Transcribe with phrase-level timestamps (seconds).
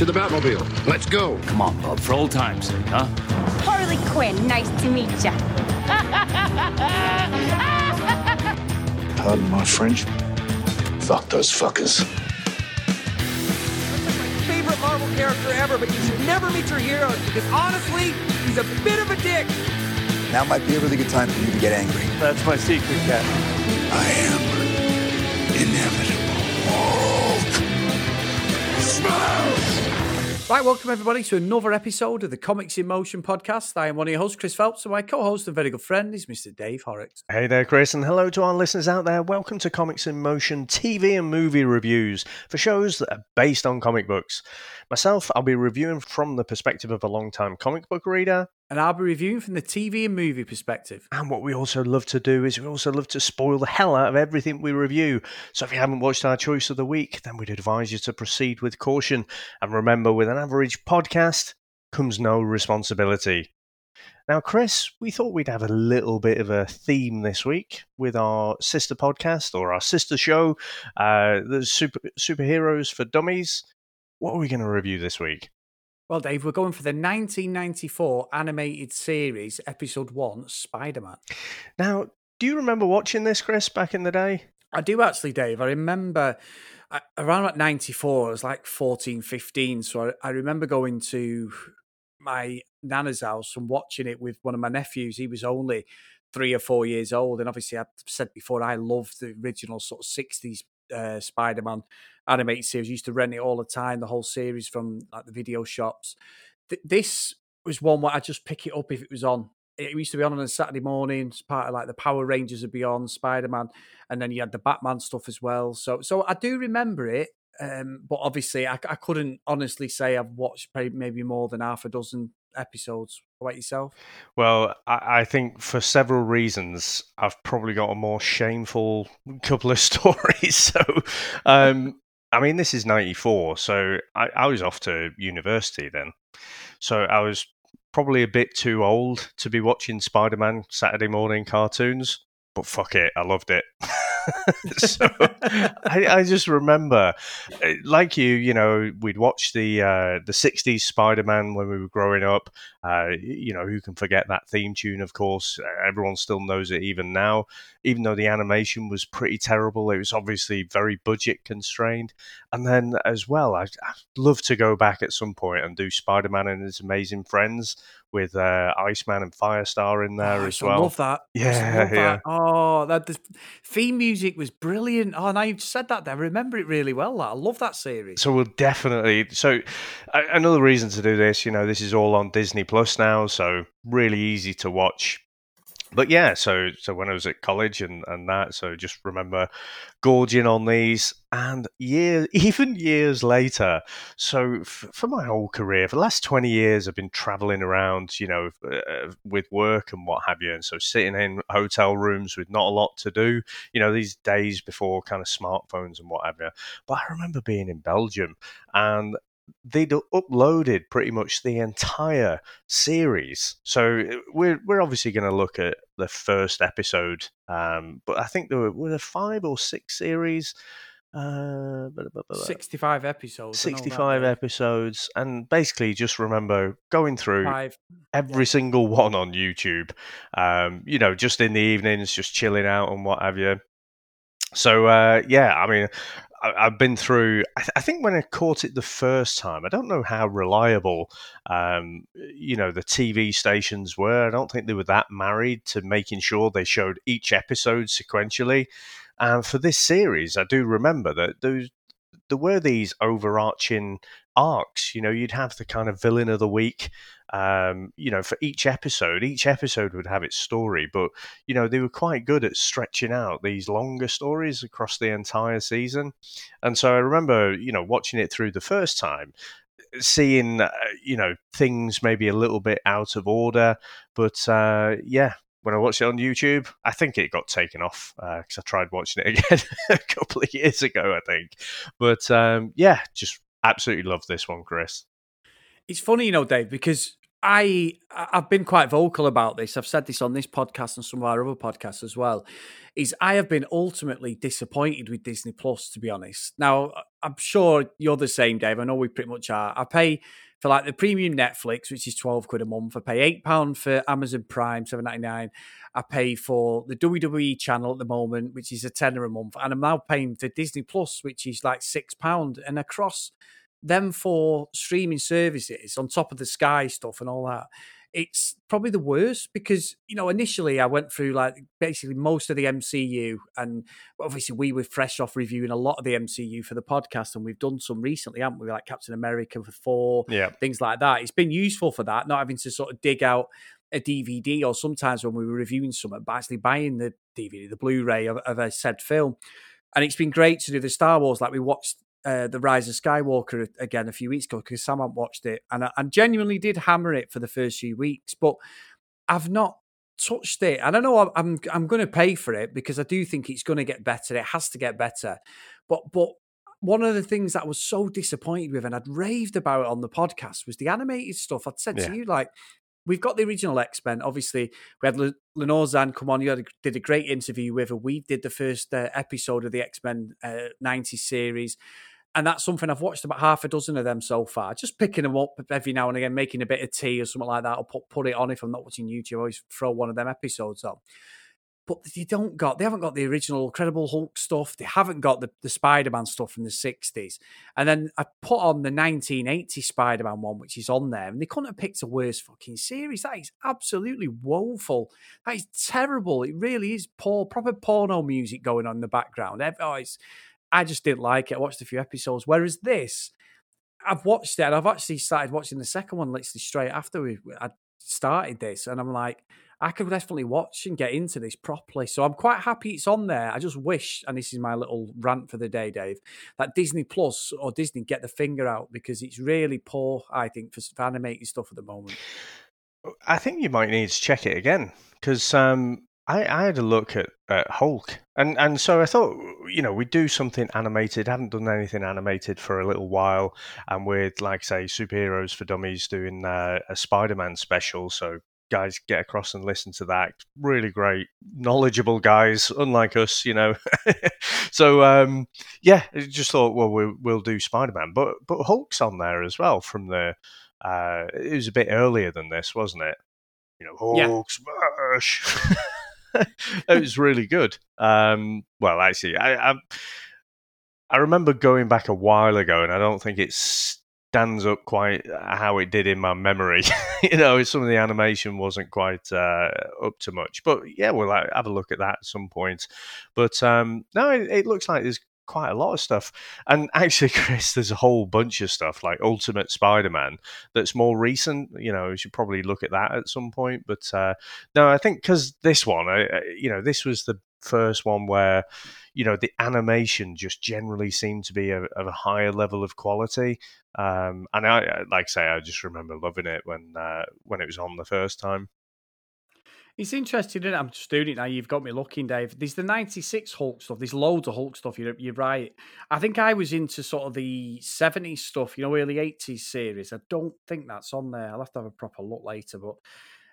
[0.00, 0.86] To the Batmobile.
[0.86, 1.38] Let's go.
[1.44, 3.04] Come on, Bob, for old time's sake, huh?
[3.64, 5.30] Harley Quinn, nice to meet ya.
[9.16, 10.04] Pardon my French.
[11.04, 11.98] Fuck those fuckers.
[13.18, 17.44] This is my favorite Marvel character ever, but you should never meet your heroes because
[17.52, 18.14] honestly,
[18.46, 19.46] he's a bit of a dick.
[20.32, 22.04] Now might be a really good time for you to get angry.
[22.18, 23.22] That's my secret, Cat.
[23.92, 24.40] I am
[25.60, 26.10] inevitable.
[30.50, 33.76] Right, welcome everybody to another episode of the Comics in Motion podcast.
[33.76, 36.12] I am one of your hosts, Chris Phelps, and my co-host and very good friend
[36.12, 36.52] is Mr.
[36.52, 37.22] Dave Horrocks.
[37.30, 39.22] Hey there, Chris, and hello to our listeners out there.
[39.22, 43.78] Welcome to Comics in Motion TV and movie reviews for shows that are based on
[43.78, 44.42] comic books.
[44.90, 48.48] Myself, I'll be reviewing from the perspective of a long-time comic book reader.
[48.70, 51.08] And I'll be reviewing from the TV and movie perspective.
[51.10, 53.96] And what we also love to do is we also love to spoil the hell
[53.96, 55.22] out of everything we review.
[55.52, 58.12] So if you haven't watched our choice of the week, then we'd advise you to
[58.12, 59.26] proceed with caution.
[59.60, 61.54] And remember, with an average podcast
[61.90, 63.52] comes no responsibility.
[64.28, 68.14] Now, Chris, we thought we'd have a little bit of a theme this week with
[68.14, 70.56] our sister podcast or our sister show,
[70.96, 73.64] uh, the super, Superheroes for Dummies.
[74.20, 75.50] What are we going to review this week?
[76.10, 81.18] Well, Dave, we're going for the 1994 animated series, episode one, Spider-Man.
[81.78, 82.06] Now,
[82.40, 84.46] do you remember watching this, Chris, back in the day?
[84.72, 85.60] I do actually, Dave.
[85.60, 86.36] I remember
[86.90, 89.84] I, around about 94, I was like 14, 15.
[89.84, 91.52] So I, I remember going to
[92.18, 95.16] my nana's house and watching it with one of my nephews.
[95.16, 95.84] He was only
[96.32, 97.38] three or four years old.
[97.38, 101.82] And obviously, I've said before, I loved the original sort of 60s uh, Spider Man
[102.28, 102.88] animated series.
[102.88, 105.64] I used to rent it all the time, the whole series from like the video
[105.64, 106.16] shops.
[106.68, 109.50] Th- this was one where I just pick it up if it was on.
[109.76, 112.26] It used to be on on a Saturday morning, as part of like the Power
[112.26, 113.68] Rangers would be on, Spider Man,
[114.10, 115.74] and then you had the Batman stuff as well.
[115.74, 117.30] So, so I do remember it,
[117.60, 121.88] um, but obviously I, I couldn't honestly say I've watched maybe more than half a
[121.88, 123.22] dozen episodes.
[123.40, 123.94] About yourself?
[124.36, 129.08] Well, I, I think for several reasons, I've probably got a more shameful
[129.42, 130.56] couple of stories.
[130.56, 130.80] So,
[131.46, 132.00] um,
[132.32, 136.12] I mean, this is 94, so I, I was off to university then.
[136.80, 137.46] So I was
[137.92, 142.24] probably a bit too old to be watching Spider Man Saturday morning cartoons,
[142.54, 143.64] but fuck it, I loved it.
[144.78, 145.08] so
[145.84, 147.14] I, I, just remember,
[147.64, 151.88] uh, like you, you know, we'd watch the uh, the '60s Spider-Man when we were
[151.88, 152.50] growing up.
[152.82, 155.00] Uh, you know, who can forget that theme tune?
[155.00, 157.46] Of course, everyone still knows it even now.
[157.84, 162.12] Even though the animation was pretty terrible, it was obviously very budget constrained.
[162.52, 165.90] And then as well, I'd, I'd love to go back at some point and do
[165.90, 167.76] Spider-Man and his amazing friends
[168.12, 170.72] with uh, Iceman and Firestar in there oh, as well.
[170.72, 171.20] I love that.
[171.34, 172.16] Yeah, love yeah.
[172.16, 172.20] That.
[172.26, 173.16] Oh, that the
[173.64, 175.14] theme music was brilliant.
[175.16, 176.04] Oh, now you've said that.
[176.04, 177.16] There, I remember it really well.
[177.18, 177.28] That.
[177.28, 178.20] I love that series.
[178.20, 179.28] So we'll definitely.
[179.30, 179.60] So
[180.12, 183.26] uh, another reason to do this, you know, this is all on Disney Plus now,
[183.26, 185.20] so really easy to watch
[185.92, 189.48] but yeah, so so when I was at college and, and that, so just remember
[190.02, 193.82] gorging on these, and years, even years later.
[194.16, 198.18] So f- for my whole career, for the last twenty years, I've been traveling around,
[198.20, 202.36] you know, uh, with work and what have you, and so sitting in hotel rooms
[202.36, 206.08] with not a lot to do, you know, these days before kind of smartphones and
[206.08, 206.50] what have you.
[206.86, 208.36] But I remember being in Belgium
[208.74, 209.16] and
[209.64, 213.56] they'd uploaded pretty much the entire series.
[213.62, 218.48] So we're we're obviously going to look at the first episode, um, but I think
[218.48, 220.54] there were, were there five or six series.
[221.12, 221.88] Uh,
[222.32, 223.58] 65 episodes.
[223.58, 225.10] 65 episodes.
[225.16, 227.76] And basically, just remember going through Five.
[228.14, 228.44] every yeah.
[228.44, 229.90] single one on YouTube.
[230.36, 233.58] Um, you know, just in the evenings, just chilling out and what have you.
[234.54, 235.88] So, uh, yeah, I mean,
[236.42, 237.44] I, have been through.
[237.56, 240.26] I, th- I, think when I caught it the first time, I don't know how
[240.26, 241.10] reliable,
[241.48, 244.26] um, you know, the TV stations were.
[244.26, 248.66] I don't think they were that married to making sure they showed each episode sequentially.
[249.18, 251.68] And for this series, I do remember that those
[252.30, 253.98] there were these overarching
[254.40, 254.94] arcs.
[254.94, 256.90] You know, you'd have the kind of villain of the week.
[257.32, 261.10] Um, you know, for each episode, each episode would have its story, but
[261.46, 265.60] you know they were quite good at stretching out these longer stories across the entire
[265.60, 266.12] season.
[266.62, 269.32] And so I remember, you know, watching it through the first time,
[270.00, 270.70] seeing uh,
[271.04, 273.76] you know things maybe a little bit out of order,
[274.16, 278.14] but uh, yeah, when I watched it on YouTube, I think it got taken off
[278.16, 281.52] because uh, I tried watching it again a couple of years ago, I think.
[281.98, 285.04] But um, yeah, just absolutely love this one, Chris.
[285.88, 289.76] It's funny, you know, Dave, because I I've been quite vocal about this.
[289.76, 292.44] I've said this on this podcast and some of our other podcasts as well.
[292.96, 296.52] Is I have been ultimately disappointed with Disney Plus, to be honest.
[296.58, 296.92] Now
[297.22, 298.78] I'm sure you're the same, Dave.
[298.78, 299.72] I know we pretty much are.
[299.76, 300.20] I pay
[300.60, 302.96] for like the premium Netflix, which is twelve quid a month.
[302.96, 305.50] I pay eight pound for Amazon Prime, seven ninety nine.
[305.94, 309.56] I pay for the WWE channel at the moment, which is a tenner a month,
[309.60, 312.58] and I'm now paying for Disney Plus, which is like six pound.
[312.66, 313.32] And across
[313.82, 317.66] them four streaming services on top of the Sky stuff and all that,
[318.12, 322.56] it's probably the worst because you know initially I went through like basically most of
[322.56, 323.86] the MCU and
[324.20, 327.44] obviously we were fresh off reviewing a lot of the MCU for the podcast and
[327.44, 328.68] we've done some recently, haven't we?
[328.68, 331.22] Like Captain America for four, yeah, things like that.
[331.22, 333.46] It's been useful for that, not having to sort of dig out
[333.92, 337.76] a DVD or sometimes when we were reviewing something, but actually buying the DVD, the
[337.76, 339.36] Blu-ray of, of a said film.
[339.94, 342.88] And it's been great to do the Star Wars like we watched uh, the Rise
[342.88, 346.02] of Skywalker again a few weeks ago because Sam had watched it, and I, I,
[346.02, 348.56] genuinely did hammer it for the first few weeks, but
[349.28, 349.78] I've not
[350.22, 350.80] touched it.
[350.80, 351.18] And I don't know.
[351.18, 353.84] I'm I'm, I'm going to pay for it because I do think it's going to
[353.84, 354.36] get better.
[354.36, 355.38] It has to get better,
[355.88, 356.30] but but
[356.80, 359.86] one of the things that I was so disappointed with, and I'd raved about it
[359.86, 361.66] on the podcast, was the animated stuff.
[361.66, 362.08] I'd said yeah.
[362.08, 362.48] to you like.
[363.06, 364.20] We've got the original X Men.
[364.20, 364.70] Obviously,
[365.02, 366.42] we had Le- Lenore Zann come on.
[366.42, 367.96] You a, did a great interview with her.
[367.96, 371.78] We did the first uh, episode of the X Men uh, 90 series
[372.34, 374.74] and that's something I've watched about half a dozen of them so far.
[374.74, 377.48] Just picking them up every now and again, making a bit of tea or something
[377.48, 379.34] like that, or put put it on if I'm not watching YouTube.
[379.34, 380.96] I always throw one of them episodes on.
[381.86, 384.76] But they don't got they haven't got the original Incredible Hulk stuff.
[384.76, 387.40] They haven't got the, the Spider Man stuff from the sixties.
[387.76, 391.42] And then I put on the 1980 Spider Man one, which is on there, and
[391.42, 393.22] they couldn't have picked a worse fucking series.
[393.22, 395.10] That is absolutely woeful.
[395.44, 396.44] That is terrible.
[396.44, 399.60] It really is poor, proper porno music going on in the background.
[399.80, 400.16] Oh, it's
[400.72, 401.56] I just didn't like it.
[401.56, 402.46] I watched a few episodes.
[402.46, 403.30] Whereas this,
[404.06, 407.70] I've watched it I've actually started watching the second one literally straight after we I
[407.98, 409.44] started this, and I'm like,
[409.80, 412.06] I could definitely watch and get into this properly.
[412.06, 413.50] So I'm quite happy it's on there.
[413.50, 416.18] I just wish, and this is my little rant for the day, Dave,
[416.58, 420.74] that Disney Plus or Disney get the finger out because it's really poor, I think,
[420.74, 422.16] for, for animated stuff at the moment.
[423.26, 426.82] I think you might need to check it again because um, I, I had a
[426.82, 429.34] look at, at Hulk, and, and so I thought,
[429.70, 431.28] you know, we'd do something animated.
[431.28, 433.54] Haven't done anything animated for a little while,
[433.88, 438.10] and with like say superheroes for dummies doing uh, a Spider-Man special.
[438.10, 438.40] So
[438.70, 440.32] guys, get across and listen to that.
[440.58, 443.74] Really great, knowledgeable guys, unlike us, you know.
[444.70, 445.46] so um,
[445.82, 449.80] yeah, just thought, well, we'll, we'll do Spider-Man, but but Hulk's on there as well
[449.80, 450.34] from the.
[450.82, 453.16] Uh, it was a bit earlier than this, wasn't it?
[453.80, 454.42] You know, Hulk yeah.
[454.48, 455.76] smash.
[456.88, 457.78] it was really good.
[457.98, 459.74] Um, well, actually, I, I,
[461.10, 465.26] I remember going back a while ago, and I don't think it stands up quite
[465.40, 466.82] how it did in my memory.
[467.22, 469.70] you know, some of the animation wasn't quite uh,
[470.04, 472.86] up to much, but yeah, we'll have a look at that at some point.
[473.34, 475.20] But um, no, it, it looks like there's
[475.50, 476.32] quite a lot of stuff.
[476.68, 480.38] And actually, Chris, there's a whole bunch of stuff like Ultimate Spider-Man
[480.74, 481.70] that's more recent.
[481.76, 483.82] You know, we should probably look at that at some point.
[483.86, 484.34] But uh,
[484.76, 486.26] no, I think because this one, I,
[486.56, 488.64] you know, this was the first one where
[489.12, 493.58] you know the animation just generally seemed to be of a higher level of quality
[493.98, 497.66] um, and I like I say I just remember loving it when uh, when it
[497.66, 498.70] was on the first time
[500.00, 500.76] it's interesting, isn't it?
[500.76, 501.44] I'm just doing it now.
[501.44, 502.58] You've got me looking, Dave.
[502.58, 503.98] There's the 96 Hulk stuff.
[503.98, 504.98] There's loads of Hulk stuff.
[504.98, 505.74] You're, you're right.
[506.10, 510.14] I think I was into sort of the 70s stuff, you know, early 80s series.
[510.14, 511.50] I don't think that's on there.
[511.52, 512.78] I'll have to have a proper look later.
[512.78, 512.94] But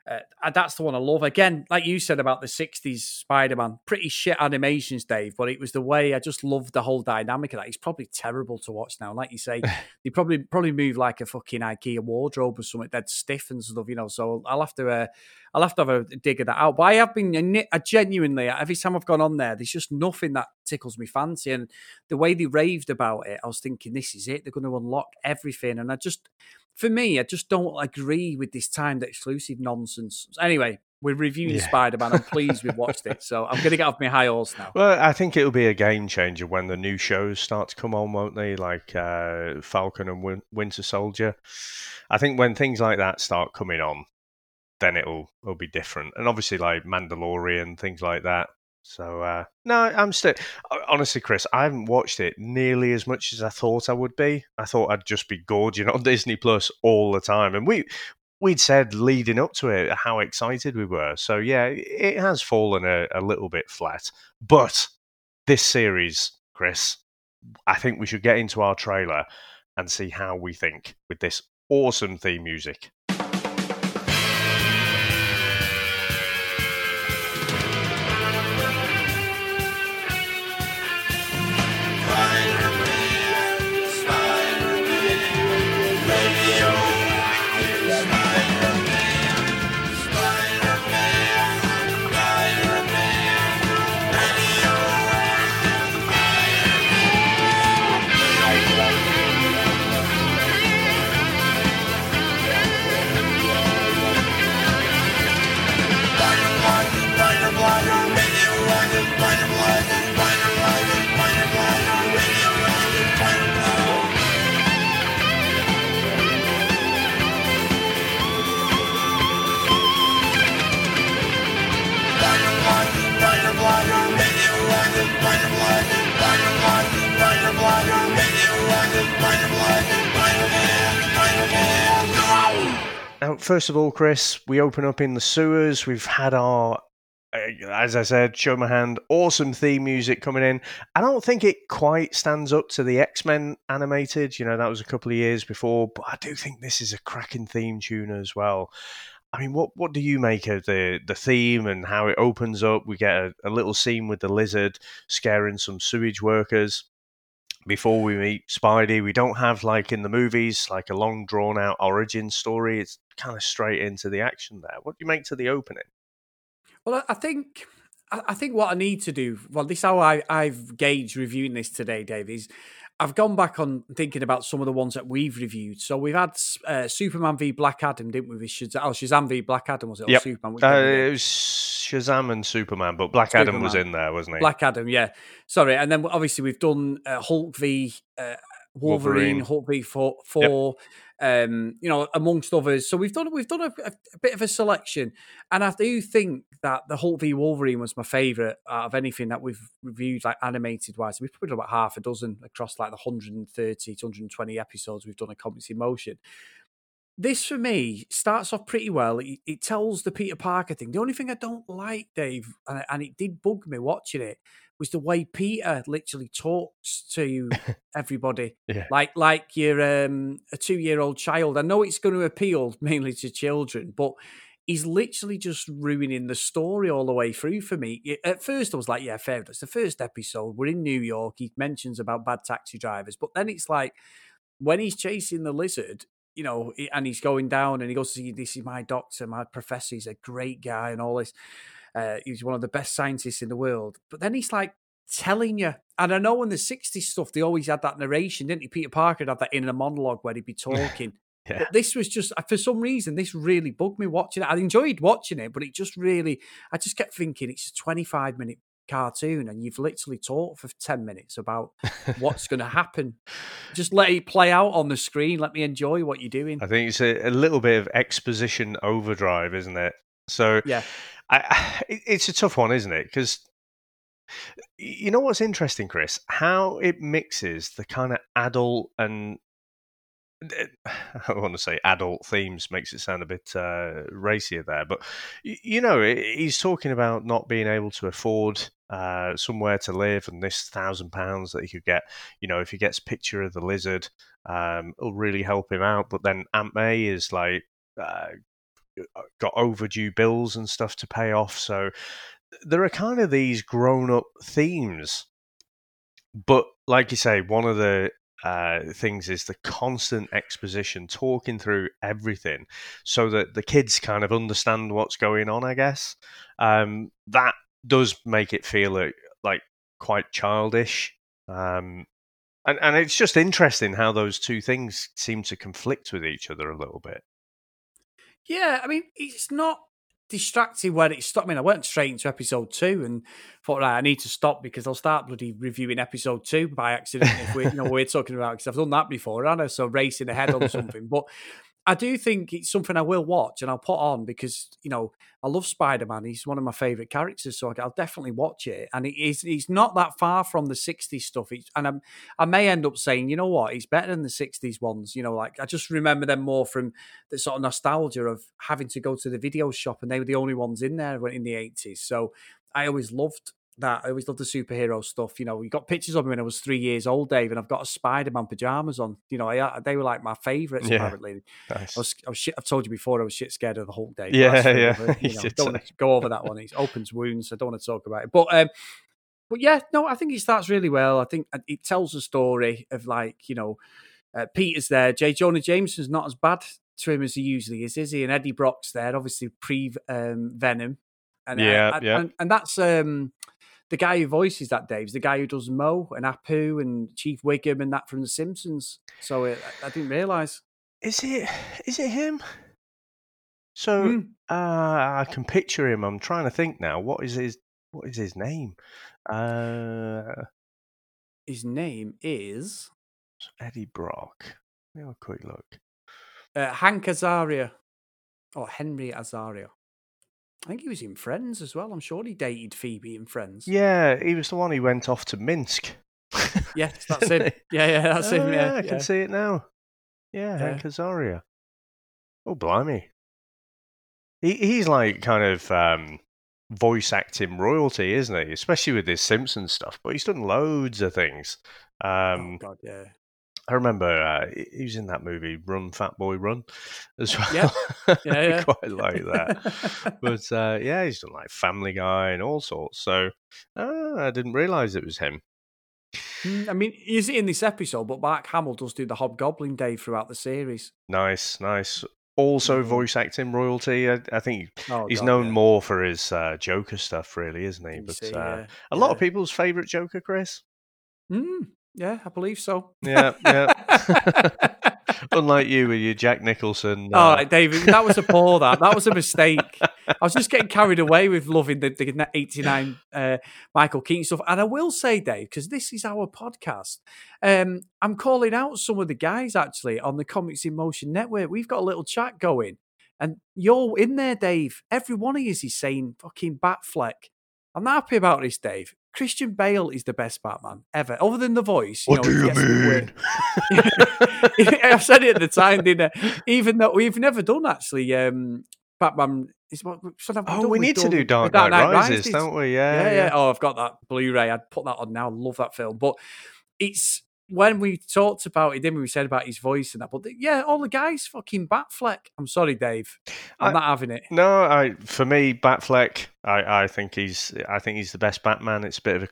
[0.07, 1.23] uh, that's the one I love.
[1.23, 5.59] Again, like you said about the 60s Spider Man, pretty shit animations, Dave, but it
[5.59, 7.67] was the way I just loved the whole dynamic of that.
[7.67, 9.13] It's probably terrible to watch now.
[9.13, 9.61] Like you say,
[10.03, 13.87] they probably probably move like a fucking IKEA wardrobe or something dead stiff and stuff,
[13.89, 14.07] you know.
[14.07, 14.89] So I'll have to.
[14.89, 15.07] Uh,
[15.53, 16.77] I'll have to have a dig of that out.
[16.77, 20.33] But I have been I genuinely every time I've gone on there, there's just nothing
[20.33, 21.51] that tickles me fancy.
[21.51, 21.71] And
[22.09, 24.43] the way they raved about it, I was thinking, this is it.
[24.43, 25.79] They're going to unlock everything.
[25.79, 26.29] And I just
[26.77, 30.27] for me, I just don't agree with this timed exclusive nonsense.
[30.39, 31.67] Anyway, we're reviewing yeah.
[31.67, 32.13] Spider Man.
[32.13, 34.71] I'm pleased we've watched it, so I'm going to get off my high horse now.
[34.75, 37.95] Well, I think it'll be a game changer when the new shows start to come
[37.95, 38.55] on, won't they?
[38.55, 41.35] Like uh, Falcon and Win- Winter Soldier.
[42.09, 44.05] I think when things like that start coming on,
[44.79, 46.13] then it'll it'll be different.
[46.15, 48.49] And obviously, like Mandalorian, things like that.
[48.87, 50.33] So uh, no, I'm still
[50.87, 51.45] honestly, Chris.
[51.51, 54.45] I haven't watched it nearly as much as I thought I would be.
[54.57, 57.83] I thought I'd just be gorging on Disney Plus all the time, and we
[58.39, 61.15] we'd said leading up to it how excited we were.
[61.17, 64.09] So yeah, it has fallen a, a little bit flat.
[64.41, 64.87] But
[65.47, 66.97] this series, Chris,
[67.67, 69.25] I think we should get into our trailer
[69.75, 72.91] and see how we think with this awesome theme music.
[133.35, 135.85] First of all, Chris, we open up in the sewers.
[135.85, 136.79] We've had our
[137.33, 140.61] uh, as I said, show my hand, awesome theme music coming in.
[140.95, 144.39] I don't think it quite stands up to the X Men animated.
[144.39, 146.93] You know, that was a couple of years before, but I do think this is
[146.93, 148.71] a cracking theme tune as well.
[149.33, 152.63] I mean, what what do you make of the the theme and how it opens
[152.63, 152.87] up?
[152.87, 156.85] We get a, a little scene with the lizard scaring some sewage workers
[157.67, 159.03] before we meet Spidey.
[159.03, 162.79] We don't have like in the movies like a long drawn out origin story.
[162.79, 164.77] It's kind of straight into the action there.
[164.83, 165.83] What do you make to the opening?
[166.85, 167.67] Well, I think
[168.11, 169.39] I think what I need to do.
[169.51, 172.29] Well, this how I I've gauged reviewing this today, Dave.
[172.29, 172.47] Is
[172.99, 175.81] I've gone back on thinking about some of the ones that we've reviewed.
[175.81, 178.37] So we've had uh, Superman v Black Adam, didn't we?
[178.37, 180.09] With Shazam, oh, Shazam v Black Adam was it?
[180.09, 180.21] Yep.
[180.21, 180.63] Superman.
[180.63, 183.49] Uh, it was Shazam and Superman, but Black Superman.
[183.49, 184.39] Adam was in there, wasn't he?
[184.39, 185.09] Black Adam, yeah.
[185.45, 188.35] Sorry, and then obviously we've done uh, Hulk v uh,
[188.73, 190.15] Wolverine, Wolverine, Hulk v Thor.
[190.25, 190.87] Thor yep
[191.19, 192.89] um, you know, amongst others.
[192.89, 195.13] So we've done we've done a, a, bit of a selection,
[195.51, 199.29] and I do think that the Hulk v Wolverine was my favourite out of anything
[199.29, 201.19] that we've reviewed, like animated wise.
[201.19, 205.15] We've probably done about half a dozen across like the 130 to 120 episodes we've
[205.15, 206.17] done a Comics in Motion.
[207.19, 209.17] This for me starts off pretty well.
[209.17, 210.91] It, it, tells the Peter Parker thing.
[210.91, 214.37] The only thing I don't like, Dave, and, and it did bug me watching it,
[214.79, 217.49] was the way Peter literally talks to
[217.95, 218.85] everybody, yeah.
[218.91, 221.57] like like you're um, a two year old child.
[221.57, 224.13] I know it's going to appeal mainly to children, but
[224.65, 228.17] he's literally just ruining the story all the way through for me.
[228.23, 229.41] At first, I was like, yeah, fair.
[229.41, 230.57] It's the first episode.
[230.57, 231.35] We're in New York.
[231.37, 233.93] He mentions about bad taxi drivers, but then it's like
[234.59, 236.05] when he's chasing the lizard.
[236.35, 239.25] You know, and he's going down, and he goes to see this is my doctor,
[239.25, 239.95] my professor.
[239.95, 241.33] He's a great guy, and all this
[241.95, 243.97] uh, he's one of the best scientists in the world.
[244.09, 244.73] But then he's like
[245.11, 245.75] telling you.
[245.97, 248.67] And I know in the 60s stuff, they always had that narration, didn't he?
[248.67, 251.13] Peter Parker had that in a monologue where he'd be talking.
[251.49, 251.59] yeah.
[251.59, 254.47] But this was just, for some reason, this really bugged me watching it.
[254.47, 256.39] I enjoyed watching it, but it just really,
[256.71, 261.05] I just kept thinking it's a 25 minute cartoon and you've literally talked for 10
[261.05, 261.71] minutes about
[262.19, 263.15] what's going to happen.
[263.73, 265.39] Just let it play out on the screen.
[265.39, 266.59] Let me enjoy what you're doing.
[266.61, 269.93] I think it's a, a little bit of exposition overdrive, isn't it?
[270.29, 270.83] So, yeah.
[271.29, 273.05] I, it's a tough one, isn't it?
[273.05, 273.39] Because
[274.77, 276.19] you know what's interesting, Chris?
[276.27, 279.39] How it mixes the kind of adult and
[280.85, 285.01] I want to say adult themes makes it sound a bit uh, racier there, but
[285.43, 290.41] you know he's talking about not being able to afford uh, somewhere to live and
[290.41, 292.03] this thousand pounds that he could get.
[292.39, 294.09] You know, if he gets picture of the lizard,
[294.45, 296.09] um, it'll really help him out.
[296.09, 297.63] But then Aunt May is like
[297.99, 298.27] uh,
[299.39, 301.57] got overdue bills and stuff to pay off.
[301.57, 301.89] So
[302.63, 305.25] there are kind of these grown up themes.
[306.33, 308.11] But like you say, one of the
[308.43, 312.65] uh, things is the constant exposition, talking through everything
[313.03, 316.15] so that the kids kind of understand what's going on, I guess.
[316.59, 319.61] Um, that does make it feel like, like
[319.99, 321.13] quite childish.
[321.47, 322.05] Um,
[322.65, 326.69] and, and it's just interesting how those two things seem to conflict with each other
[326.69, 327.23] a little bit.
[328.47, 329.79] Yeah, I mean, it's not
[330.29, 331.47] distracting when it stopped.
[331.47, 333.23] I mean, I went straight into episode two and
[333.65, 337.31] thought, right, I need to stop because I'll start bloody reviewing episode two by accident
[337.41, 339.85] if we, you know, we're talking about because I've done that before, and I so
[339.85, 341.07] racing ahead on something.
[341.07, 341.23] But
[341.89, 345.13] I do think it's something I will watch and I'll put on because you know
[345.41, 346.25] I love Spider Man.
[346.25, 348.89] He's one of my favorite characters, so I'll definitely watch it.
[348.93, 351.51] And it's it's not that far from the '60s stuff.
[351.51, 352.01] It's, and I'm,
[352.37, 355.15] I may end up saying, you know what, it's better than the '60s ones.
[355.15, 356.91] You know, like I just remember them more from
[357.31, 360.25] the sort of nostalgia of having to go to the video shop and they were
[360.25, 362.05] the only ones in there in the '80s.
[362.05, 362.33] So
[362.75, 364.01] I always loved that.
[364.03, 365.39] I always love the superhero stuff.
[365.39, 367.59] You know, you got pictures of me when I was three years old, Dave, and
[367.59, 369.17] I've got a Spider Man pajamas on.
[369.29, 370.89] You know, I, they were like my favourites.
[370.89, 371.97] Yeah, apparently, nice.
[371.97, 373.93] I was, I was shit, I've told you before, I was shit scared of the
[373.93, 374.35] Hulk Dave.
[374.35, 374.95] Yeah, yeah.
[374.97, 376.57] But, you know, don't go over that one.
[376.57, 377.49] It opens wounds.
[377.49, 378.31] So I don't want to talk about it.
[378.31, 378.69] But um,
[379.49, 381.19] but yeah, no, I think it starts really well.
[381.19, 383.77] I think it tells a story of like you know,
[384.35, 385.13] uh, Peter's there.
[385.13, 385.33] J.
[385.33, 386.63] Jonah Jameson's not as bad
[386.97, 388.23] to him as he usually is, is he?
[388.23, 390.97] And Eddie Brock's there, obviously pre um, Venom.
[391.45, 392.19] And, yeah, uh, yeah.
[392.19, 393.31] And, and that's um,
[393.89, 397.41] the guy who voices that Dave's the guy who does Moe and Apu and Chief
[397.41, 398.99] Wiggum and that from The Simpsons.
[399.21, 400.61] So it, I didn't realize.
[401.01, 401.47] Is it?
[401.85, 402.41] Is it him?
[403.73, 404.27] So mm.
[404.49, 404.53] uh,
[405.19, 406.03] I can picture him.
[406.03, 406.99] I'm trying to think now.
[406.99, 407.57] What is his?
[407.91, 408.75] What is his name?
[409.29, 410.33] Uh,
[411.45, 412.89] his name is
[413.59, 414.57] Eddie Brock.
[414.93, 415.79] Let me have a quick look.
[416.55, 417.71] Uh, Hank Azaria,
[418.55, 419.67] or Henry Azaria.
[420.67, 421.93] I think he was in Friends as well.
[421.93, 423.69] I'm sure he dated Phoebe in Friends.
[423.69, 425.95] Yeah, he was the one who went off to Minsk.
[426.75, 427.53] yes, that's him.
[427.71, 428.51] Yeah, yeah, that's oh, him.
[428.51, 429.63] Yeah, yeah, I can see it now.
[430.33, 430.57] Yeah, yeah.
[430.57, 431.43] Hank Azaria.
[432.45, 433.05] Oh, blimey.
[434.41, 436.19] He, he's like kind of um,
[436.69, 438.51] voice acting royalty, isn't he?
[438.51, 440.01] Especially with his Simpsons stuff.
[440.03, 441.59] But he's done loads of things.
[442.03, 443.05] oh Um, God, yeah.
[443.69, 444.45] I remember uh,
[444.75, 446.63] he was in that movie Run Fat Boy Run
[447.19, 447.53] as well.
[447.53, 447.69] Yeah.
[448.25, 448.63] Yeah, I yeah.
[448.63, 450.17] quite like that.
[450.21, 453.01] but uh, yeah, he's done like Family Guy and all sorts.
[453.01, 453.31] So
[453.75, 455.41] uh, I didn't realise it was him.
[456.43, 458.05] Mm, I mean, is it in this episode?
[458.05, 460.93] But Mark Hamill does do the Hobgoblin Dave throughout the series.
[461.09, 462.05] Nice, nice.
[462.37, 462.85] Also, Mhm.
[462.85, 464.09] voice acting royalty.
[464.09, 465.51] I, I think Oh, he's God, known yeah.
[465.51, 467.99] more for his uh, Joker stuff, really, isn't he?
[467.99, 470.61] But DC, uh, yeah, a lot of people's favourite Joker, Chris.
[471.31, 472.91] Mm, yeah, I believe so.
[473.01, 473.73] Yeah, yeah.
[475.31, 477.09] Unlike you with your Jack Nicholson.
[477.11, 478.59] All uh, right, David, that was a poor.
[478.59, 479.79] That that was a mistake.
[480.07, 483.37] I was just getting carried away with loving the, the '89 uh,
[483.73, 486.99] Michael Keaton stuff, and I will say, Dave, because this is our podcast.
[487.41, 491.49] Um, I'm calling out some of the guys actually on the Comics in Motion Network.
[491.49, 492.77] We've got a little chat going,
[493.19, 494.83] and you're in there, Dave.
[494.91, 497.31] Every one of you is saying fucking Batfleck.
[497.73, 498.93] I'm not happy about this, Dave.
[499.17, 502.03] Christian Bale is the best Batman ever, other than the voice.
[502.05, 503.13] What know, do you gets me weird.
[503.71, 504.79] mean?
[504.83, 506.41] I've said it at the time, didn't I?
[506.45, 508.63] Even though we've never done actually um,
[508.99, 509.47] Batman.
[509.69, 512.75] Is what so have oh, we need to do Dark The Knight, Rises, don't we?
[512.75, 514.49] Yeah, Yeah, yeah, Oh, I've got that Blu-ray.
[514.49, 515.29] I'd put that on now.
[515.29, 515.97] Love that film.
[515.97, 516.15] But
[516.79, 519.01] it's when we talked about it, didn't we?
[519.01, 520.11] We said about his voice and that.
[520.11, 522.27] But yeah, all the guys fucking Batfleck.
[522.37, 523.17] I'm sorry, Dave.
[523.59, 524.23] I'm I- not having it.
[524.31, 526.27] No, I for me, Batfleck.
[526.43, 528.83] I, I think he's I think he's the best Batman.
[528.83, 529.29] It's a bit of a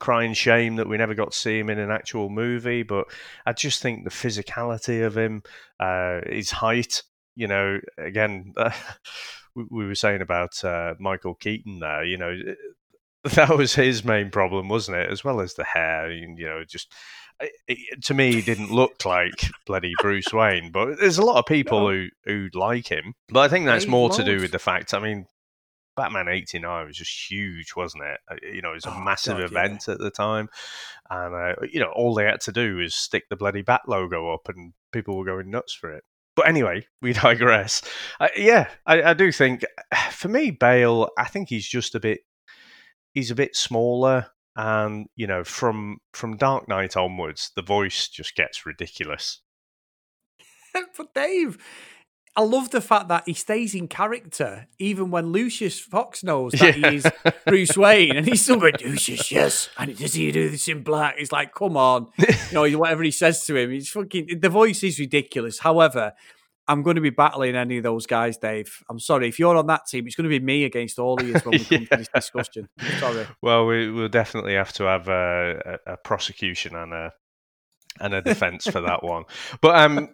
[0.00, 3.06] crying shame that we never got to see him in an actual movie, but
[3.46, 5.42] I just think the physicality of him,
[5.78, 7.02] uh, his height.
[7.36, 8.52] You know, again,
[9.54, 12.04] we, we were saying about uh, Michael Keaton there.
[12.04, 12.36] You know,
[13.34, 15.10] that was his main problem, wasn't it?
[15.10, 16.10] As well as the hair.
[16.10, 16.92] You know, just
[17.40, 20.70] it, it- to me, he didn't look like bloody Bruce Wayne.
[20.72, 21.88] But there's a lot of people No.
[21.94, 23.14] who who like him.
[23.28, 24.94] But I think that's more to do with the fact.
[24.94, 25.26] I mean,
[25.96, 28.20] Batman '89 was just huge, wasn't it?
[28.30, 29.46] Uh, You know, it was a Oh, massive God, yeah.
[29.46, 30.48] event at the time,
[31.10, 34.32] and uh, you know, all they had to do was stick the bloody Bat logo
[34.32, 36.04] up, and people were going nuts for it.
[36.36, 37.82] But anyway, we digress.
[38.20, 39.64] Uh, yeah, I, I do think,
[40.12, 41.08] for me, Bale.
[41.18, 42.20] I think he's just a bit.
[43.14, 44.26] He's a bit smaller,
[44.58, 49.40] and you know, from from Dark Knight onwards, the voice just gets ridiculous.
[50.96, 51.56] but Dave,
[52.36, 56.76] I love the fact that he stays in character even when Lucius Fox knows that
[56.76, 56.90] Yeah.
[56.90, 57.06] he is
[57.46, 61.16] Bruce Wayne, and he's still going Lucius, yes, and does he do this in black?
[61.18, 64.40] He's like, come on, you know, whatever he says to him, he's fucking.
[64.40, 65.60] The voice is ridiculous.
[65.60, 66.12] However.
[66.68, 68.84] I'm going to be battling any of those guys, Dave.
[68.90, 69.28] I'm sorry.
[69.28, 71.52] If you're on that team, it's going to be me against all of you when
[71.52, 72.68] we come to this discussion.
[72.98, 73.26] Sorry.
[73.40, 77.12] Well, we will definitely have to have a, a, a prosecution and a
[78.00, 79.24] and a defense for that one.
[79.60, 80.10] But um,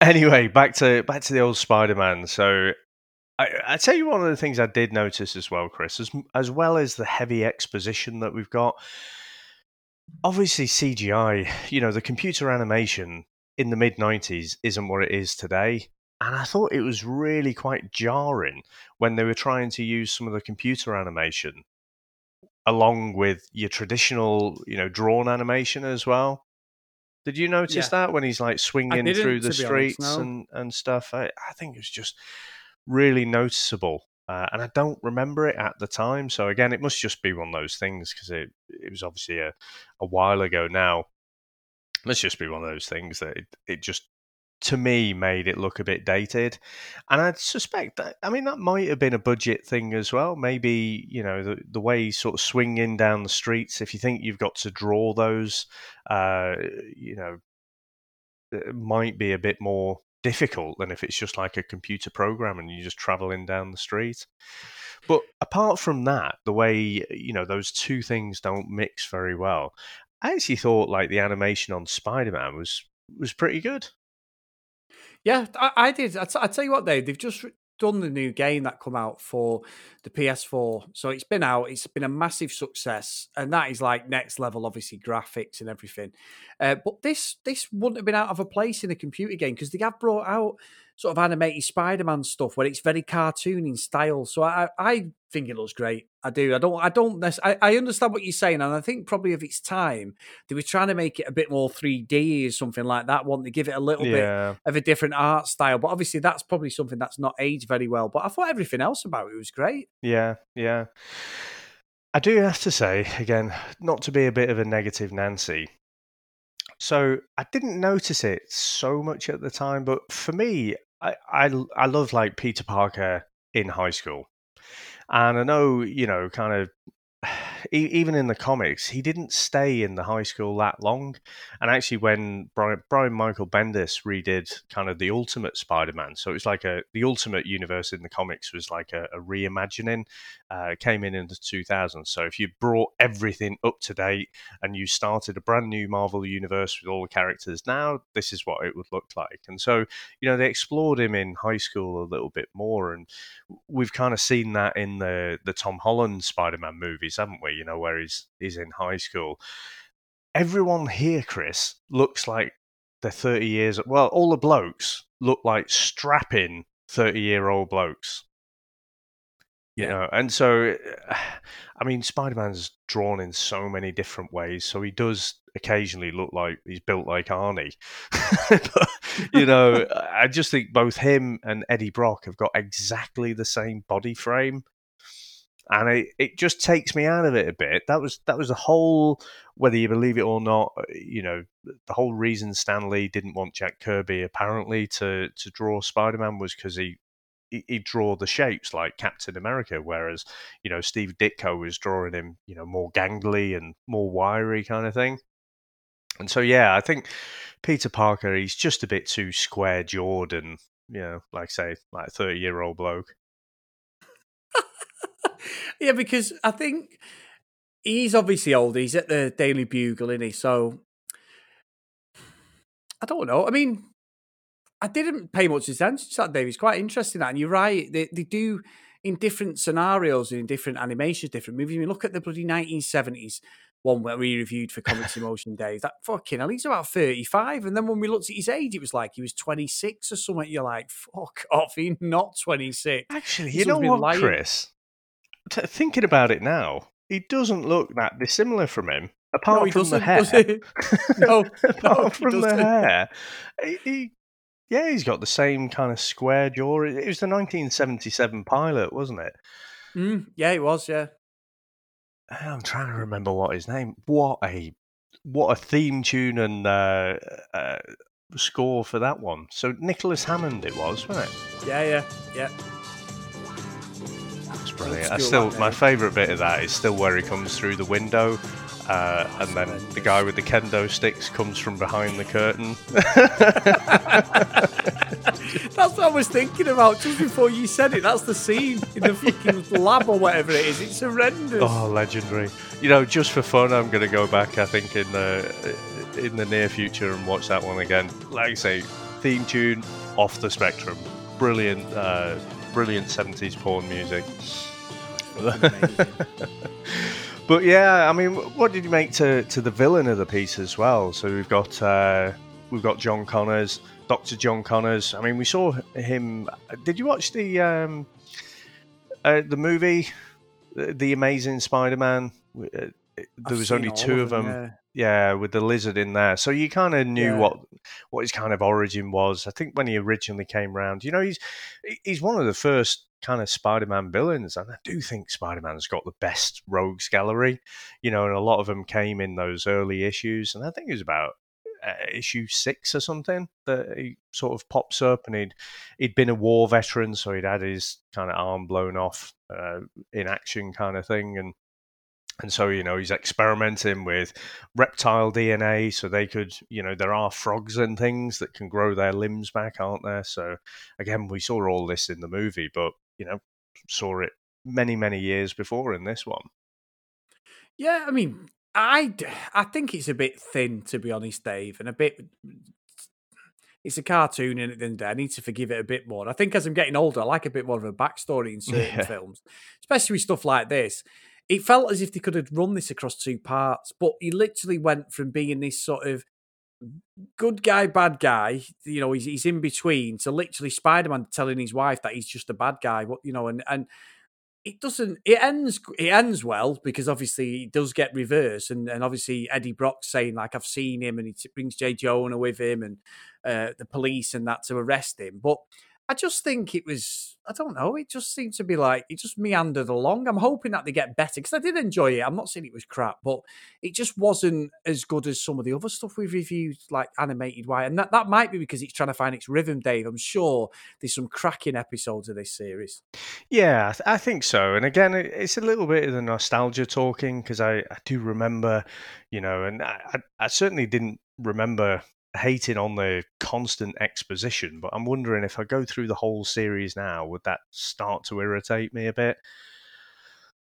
[0.00, 2.26] anyway, back to back to the old Spider-Man.
[2.28, 2.72] So
[3.38, 6.10] I, I tell you one of the things I did notice as well, Chris, as
[6.34, 8.76] as well as the heavy exposition that we've got.
[10.22, 11.48] Obviously, CGI.
[11.70, 13.24] You know, the computer animation
[13.58, 15.88] in the mid '90s isn't what it is today.
[16.20, 18.62] And I thought it was really quite jarring
[18.98, 21.64] when they were trying to use some of the computer animation
[22.66, 26.44] along with your traditional, you know, drawn animation as well.
[27.24, 27.88] Did you notice Yeah.
[27.90, 30.20] that when he's like swinging through the be honest, streets no.
[30.20, 31.12] and, and stuff?
[31.12, 32.16] I, I think it was just
[32.86, 34.02] really noticeable.
[34.28, 36.30] Uh, and I don't remember it at the time.
[36.30, 39.38] So again, it must just be one of those things because it, it was obviously
[39.38, 39.52] a,
[40.00, 41.00] a while ago now.
[41.00, 44.08] It must just be one of those things that it, it just
[44.62, 46.58] to me made it look a bit dated.
[47.10, 50.36] And i suspect that i mean that might have been a budget thing as well.
[50.36, 54.22] Maybe you know the, the way sort of swinging down the streets if you think
[54.22, 55.66] you've got to draw those
[56.10, 56.54] uh
[56.94, 57.38] you know
[58.52, 62.58] it might be a bit more difficult than if it's just like a computer program
[62.58, 64.26] and you're just traveling down the street.
[65.06, 69.72] But apart from that the way you know those two things don't mix very well
[70.22, 72.84] i actually thought like the animation on spider-man was
[73.18, 73.88] was pretty good
[75.26, 76.16] Yeah, I, I did.
[76.16, 77.44] I, t- I tell you what, Dave, they've just
[77.80, 79.62] done the new game that come out for
[80.04, 80.84] the PS4.
[80.92, 81.68] So it's been out.
[81.68, 86.12] It's been a massive success, and that is like next level, obviously graphics and everything.
[86.60, 89.56] Uh, but this this wouldn't have been out of a place in a computer game
[89.56, 90.58] because they have brought out
[90.96, 94.24] sort of animated Spider-Man stuff where it's very cartoon in style.
[94.24, 96.08] So I I think it looks great.
[96.22, 96.54] I do.
[96.54, 96.82] I don't.
[96.82, 97.22] I don't.
[97.44, 100.14] I, I understand what you're saying, and I think probably of its time
[100.48, 103.26] they were trying to make it a bit more 3D or something like that.
[103.26, 105.78] Want to give it a little bit of a different art style.
[105.78, 108.08] But obviously, that's probably something that's not aged very well.
[108.08, 109.88] But I thought everything else about it was great.
[110.02, 110.86] Yeah, yeah.
[112.14, 115.68] I do have to say, again, not to be a bit of a negative Nancy.
[116.78, 121.64] So I didn't notice it so much at the time, but for me, I I,
[121.76, 124.24] I love like Peter Parker in high school.
[125.08, 126.70] And I know, you know, kind of
[127.72, 131.16] even in the comics, he didn't stay in the high school that long.
[131.60, 136.34] And actually, when Brian, Brian Michael Bendis redid kind of the Ultimate Spider-Man, so it
[136.34, 140.04] was like a the Ultimate Universe in the comics was like a, a reimagining.
[140.48, 142.06] Uh, came in in the 2000s.
[142.06, 144.28] So if you brought everything up to date
[144.62, 148.46] and you started a brand new Marvel universe with all the characters now, this is
[148.46, 149.40] what it would look like.
[149.48, 149.86] And so
[150.20, 153.08] you know they explored him in high school a little bit more, and
[153.68, 157.55] we've kind of seen that in the the Tom Holland Spider-Man movies, haven't we?
[157.56, 159.40] You know where he's he's in high school.
[160.34, 162.52] Everyone here, Chris, looks like
[163.02, 163.80] they're 30 years.
[163.86, 168.24] Well, all the blokes look like strapping 30 year old blokes.
[169.76, 170.74] You know, and so,
[171.78, 174.64] I mean, Spider Man's drawn in so many different ways.
[174.64, 177.74] So he does occasionally look like he's built like Arnie.
[178.50, 178.88] but,
[179.34, 183.84] you know, I just think both him and Eddie Brock have got exactly the same
[183.86, 184.64] body frame
[185.70, 187.82] and it, it just takes me out of it a bit.
[187.88, 189.20] That was that was the whole,
[189.54, 193.54] whether you believe it or not, you know, the whole reason Stan Lee didn't want
[193.54, 196.98] Jack Kirby apparently to to draw Spider Man was because he
[197.50, 200.24] he'd draw the shapes like Captain America, whereas
[200.62, 204.86] you know Steve Ditko was drawing him, you know, more gangly and more wiry kind
[204.86, 205.18] of thing.
[206.18, 207.08] And so yeah, I think
[207.62, 212.10] Peter Parker he's just a bit too square jawed and you know, like say, like
[212.10, 213.14] thirty year old bloke
[215.80, 216.98] yeah, because I think
[217.82, 218.76] he's obviously old.
[218.76, 220.32] He's at the Daily Bugle, isn't he?
[220.32, 220.80] So
[223.02, 223.46] I don't know.
[223.46, 223.84] I mean,
[224.80, 226.48] I didn't pay much attention to that, Dave.
[226.48, 227.90] It's quite interesting that, and you're right.
[227.92, 228.60] They they do
[229.04, 231.76] in different scenarios, in different animations, different movies.
[231.76, 233.40] I mean, look at the bloody 1970s
[233.86, 235.82] one where we reviewed for Comics in Motion Days.
[235.82, 237.64] That fucking hell, he's about 35.
[237.64, 240.16] And then when we looked at his age, it was like he was 26 or
[240.16, 240.50] something.
[240.50, 243.06] You're like, fuck off, he's not 26.
[243.10, 244.20] Actually, you know what, lying.
[244.20, 244.72] Chris?
[245.50, 249.10] T- thinking about it now, he doesn't look that dissimilar from him.
[249.34, 250.22] Apart no, from the hair,
[251.18, 253.08] no, apart no, from the hair,
[253.62, 254.12] he, he,
[254.70, 256.82] yeah, he's got the same kind of square jaw.
[256.82, 259.32] It was the 1977 pilot, wasn't it?
[259.94, 260.88] Mm, yeah, it was.
[260.88, 261.08] Yeah,
[262.30, 263.94] I'm trying to remember what his name.
[264.06, 264.74] What a
[265.22, 267.16] what a theme tune and uh,
[267.52, 267.78] uh,
[268.36, 269.46] score for that one.
[269.50, 271.68] So Nicholas Hammond, it was, wasn't it?
[271.68, 272.04] Yeah, yeah,
[272.34, 272.75] yeah
[274.72, 275.12] brilliant.
[275.12, 278.38] I still, my favourite bit of that is still where he comes through the window,
[278.88, 282.76] uh, and then the guy with the kendo sticks comes from behind the curtain.
[285.74, 288.02] that's what I was thinking about just before you said it.
[288.02, 290.80] That's the scene in the fucking lab or whatever it is.
[290.80, 291.62] It's horrendous.
[291.62, 292.48] Oh, legendary!
[292.80, 294.58] You know, just for fun, I'm going to go back.
[294.58, 295.76] I think in the
[296.16, 298.08] in the near future and watch that one again.
[298.30, 298.80] Like I say,
[299.20, 299.82] theme tune
[300.16, 300.96] off the spectrum,
[301.38, 301.84] brilliant.
[301.92, 302.38] Uh,
[302.76, 304.22] brilliant 70s porn music.
[307.48, 310.58] but yeah, I mean, what did you make to, to the villain of the piece
[310.58, 311.10] as well?
[311.14, 312.32] So we've got uh,
[312.68, 315.14] we've got John Connors, Doctor John Connors.
[315.14, 316.50] I mean, we saw him.
[316.84, 318.06] Did you watch the um,
[319.24, 320.08] uh, the movie,
[320.74, 322.30] The Amazing Spider-Man?
[322.58, 324.44] Uh, there I've was only two of them.
[324.44, 326.38] them yeah yeah, with the lizard in there.
[326.38, 327.38] So you kind of knew yeah.
[327.38, 327.58] what
[328.08, 329.46] what his kind of origin was.
[329.46, 331.38] I think when he originally came around, you know, he's
[332.02, 336.06] he's one of the first kind of Spider-Man villains, and I do think Spider-Man's got
[336.06, 337.60] the best rogues gallery.
[338.00, 340.88] You know, and a lot of them came in those early issues, and I think
[340.88, 341.34] it was about
[341.86, 345.54] uh, issue six or something that he sort of pops up, and he'd
[345.98, 349.80] he'd been a war veteran, so he'd had his kind of arm blown off uh,
[350.14, 351.52] in action, kind of thing, and
[352.42, 354.34] and so, you know, he's experimenting with
[354.76, 358.94] reptile DNA so they could, you know, there are frogs and things that can grow
[358.94, 360.22] their limbs back, aren't there?
[360.22, 360.56] So,
[360.98, 363.38] again, we saw all this in the movie, but, you know,
[363.88, 364.32] saw it
[364.66, 366.48] many, many years before in this one.
[367.78, 369.14] Yeah, I mean, I,
[369.54, 372.20] I think it's a bit thin, to be honest, Dave, and a bit.
[373.82, 376.28] It's a cartoon, and then I need to forgive it a bit more.
[376.28, 378.60] I think as I'm getting older, I like a bit more of a backstory in
[378.60, 379.04] certain yeah.
[379.04, 379.40] films,
[379.80, 381.02] especially with stuff like this
[381.48, 384.78] it felt as if they could have run this across two parts, but he literally
[384.78, 386.24] went from being this sort of
[387.36, 391.58] good guy, bad guy, you know, he's, he's in between, to literally Spider Man telling
[391.58, 393.86] his wife that he's just a bad guy, what you know, and and
[394.66, 399.04] it doesn't it ends it ends well because obviously it does get reversed and, and
[399.04, 401.94] obviously Eddie Brock saying like I've seen him and he brings J.
[401.94, 402.96] Jonah with him and
[403.44, 405.58] uh, the police and that to arrest him but
[406.08, 407.36] I just think it was.
[407.48, 407.94] I don't know.
[407.94, 410.26] It just seemed to be like it just meandered along.
[410.26, 412.22] I'm hoping that they get better because I did enjoy it.
[412.22, 413.40] I'm not saying it was crap, but
[413.82, 417.66] it just wasn't as good as some of the other stuff we've reviewed, like animated
[417.66, 420.06] Why, And that, that might be because it's trying to find its rhythm, Dave.
[420.06, 423.02] I'm sure there's some cracking episodes of this series.
[423.48, 424.74] Yeah, I, th- I think so.
[424.74, 428.84] And again, it's a little bit of the nostalgia talking because I, I do remember,
[429.30, 432.02] you know, and I, I certainly didn't remember
[432.36, 436.96] hating on the constant exposition, but I'm wondering if I go through the whole series
[436.96, 439.38] now, would that start to irritate me a bit?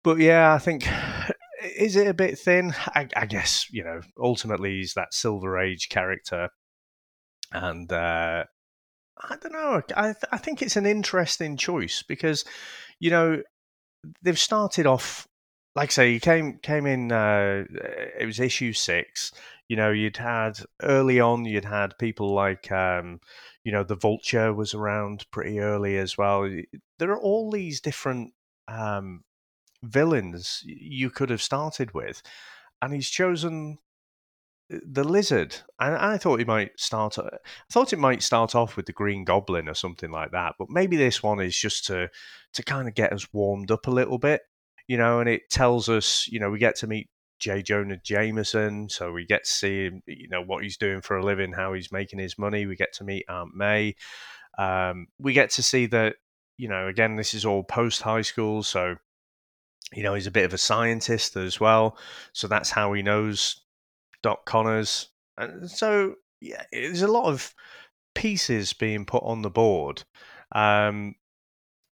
[0.03, 0.87] But yeah, I think
[1.77, 2.75] is it a bit thin?
[2.87, 6.49] I, I guess you know ultimately he's that Silver Age character,
[7.53, 8.45] and uh,
[9.19, 9.83] I don't know.
[9.97, 12.45] I I think it's an interesting choice because
[12.99, 13.43] you know
[14.23, 15.27] they've started off
[15.75, 17.13] like I say, he came came in.
[17.13, 17.65] Uh,
[18.19, 19.33] it was issue six.
[19.69, 21.45] You know, you'd had early on.
[21.45, 23.21] You'd had people like, um,
[23.63, 26.49] you know, the Vulture was around pretty early as well.
[26.99, 28.33] There are all these different
[28.67, 29.23] um,
[29.83, 32.21] villains you could have started with,
[32.83, 33.79] and he's chosen
[34.75, 35.55] uh, the lizard.
[35.79, 37.17] And I thought he might start.
[37.17, 40.55] Uh, I thought it might start off with the Green Goblin or something like that.
[40.59, 42.09] But maybe this one is just to
[42.55, 44.43] to kind of get us warmed up a little bit
[44.91, 47.63] you know, and it tells us, you know, we get to meet J.
[47.63, 51.25] Jonah Jameson, so we get to see, him, you know, what he's doing for a
[51.25, 52.67] living, how he's making his money.
[52.67, 53.95] We get to meet Aunt May.
[54.59, 56.17] Um, we get to see that,
[56.59, 58.97] you know, again, this is all post high school, so
[59.93, 61.97] you know, he's a bit of a scientist as well.
[62.33, 63.61] So that's how he knows
[64.25, 65.09] Doc Connors.
[65.39, 67.55] And so, yeah, there's a lot of
[68.17, 70.03] pieces being put on the board.
[70.53, 71.15] Um,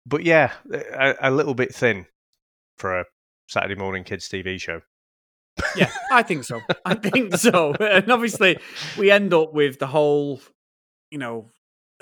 [0.04, 2.06] but yeah, a, a, little bit thin
[2.76, 3.04] for a
[3.48, 4.80] Saturday morning kids TV show.
[5.76, 6.60] yeah, I think so.
[6.84, 7.74] I think so.
[7.74, 8.58] And obviously,
[8.98, 10.40] we end up with the whole,
[11.10, 11.50] you know,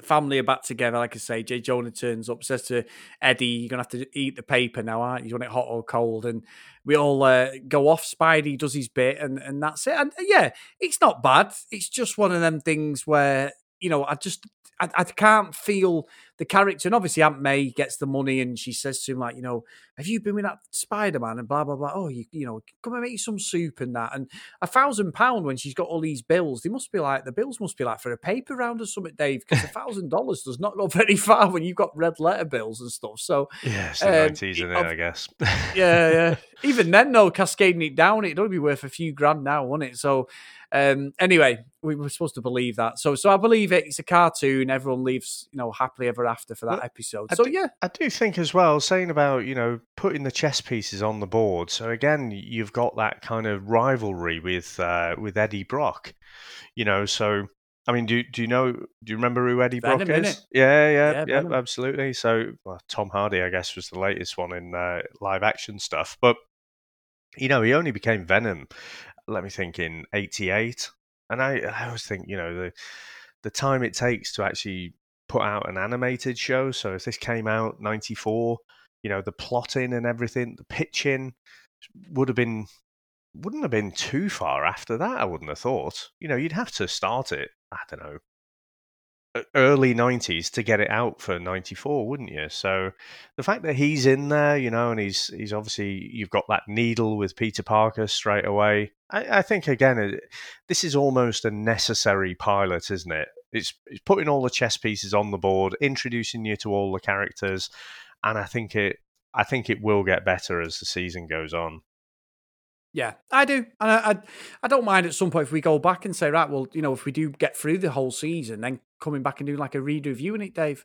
[0.02, 0.98] family are back together.
[0.98, 2.84] Like I say, Jay Jonah turns up, says to
[3.20, 5.30] Eddie, "You're gonna have to eat the paper now, aren't you?
[5.30, 6.44] You want it hot or cold?" And
[6.84, 8.04] we all uh, go off.
[8.04, 9.94] Spidey does his bit, and and that's it.
[9.94, 11.52] And yeah, it's not bad.
[11.70, 14.46] It's just one of them things where you know I just
[14.80, 16.08] I, I can't feel
[16.40, 19.36] the character, and obviously Aunt May gets the money, and she says to him like,
[19.36, 19.62] you know,
[19.98, 21.92] have you been with that Spider Man and blah blah blah.
[21.94, 24.26] Oh, you you know, come and make you some soup and that, and
[24.62, 26.62] a thousand pound when she's got all these bills.
[26.62, 29.12] They must be like the bills must be like for a paper round or something,
[29.18, 32.46] Dave, because a thousand dollars does not go very far when you've got red letter
[32.46, 33.20] bills and stuff.
[33.20, 35.28] So yeah, it's the um, in it, I guess.
[35.76, 36.36] yeah, yeah.
[36.62, 39.92] Even then, though, cascading it down, it'd only be worth a few grand now, wouldn't
[39.92, 39.96] it?
[39.98, 40.28] So
[40.72, 42.98] um, anyway, we were supposed to believe that.
[42.98, 43.86] So, so I believe it.
[43.86, 44.70] It's a cartoon.
[44.70, 47.34] Everyone leaves, you know, happily ever after for that well, episode.
[47.34, 48.80] So, do, yeah, I do think as well.
[48.80, 51.70] Saying about you know putting the chess pieces on the board.
[51.70, 56.14] So again, you've got that kind of rivalry with uh, with Eddie Brock.
[56.74, 57.46] You know, so
[57.86, 58.72] I mean, do do you know?
[58.72, 60.46] Do you remember who Eddie Venom, Brock is?
[60.52, 62.12] Yeah, yeah, yeah, yeah absolutely.
[62.12, 66.16] So well, Tom Hardy, I guess, was the latest one in uh, live action stuff,
[66.20, 66.36] but
[67.36, 68.66] you know, he only became Venom
[69.30, 70.90] let me think in 88
[71.30, 72.72] and I, I always think you know the
[73.42, 74.94] the time it takes to actually
[75.30, 76.72] put out an animated show.
[76.72, 78.58] So if this came out 94
[79.02, 81.34] you know the plotting and everything the pitching
[82.10, 82.66] would have been
[83.34, 86.08] wouldn't have been too far after that i wouldn't have thought.
[86.20, 88.18] You know you'd have to start it i don't know
[89.54, 92.48] early 90s to get it out for 94 wouldn't you?
[92.48, 92.90] So
[93.36, 96.64] the fact that he's in there you know and he's he's obviously you've got that
[96.66, 98.90] needle with peter parker straight away.
[99.08, 100.18] I, I think again
[100.66, 105.14] this is almost a necessary pilot isn't it it's, it's putting all the chess pieces
[105.14, 107.70] on the board introducing you to all the characters
[108.24, 108.98] and i think it
[109.34, 111.80] i think it will get better as the season goes on
[112.92, 114.18] yeah, I do, and I, I,
[114.64, 116.82] I don't mind at some point if we go back and say, right, well, you
[116.82, 119.76] know, if we do get through the whole season, then coming back and doing like
[119.76, 120.84] a read review in it, Dave.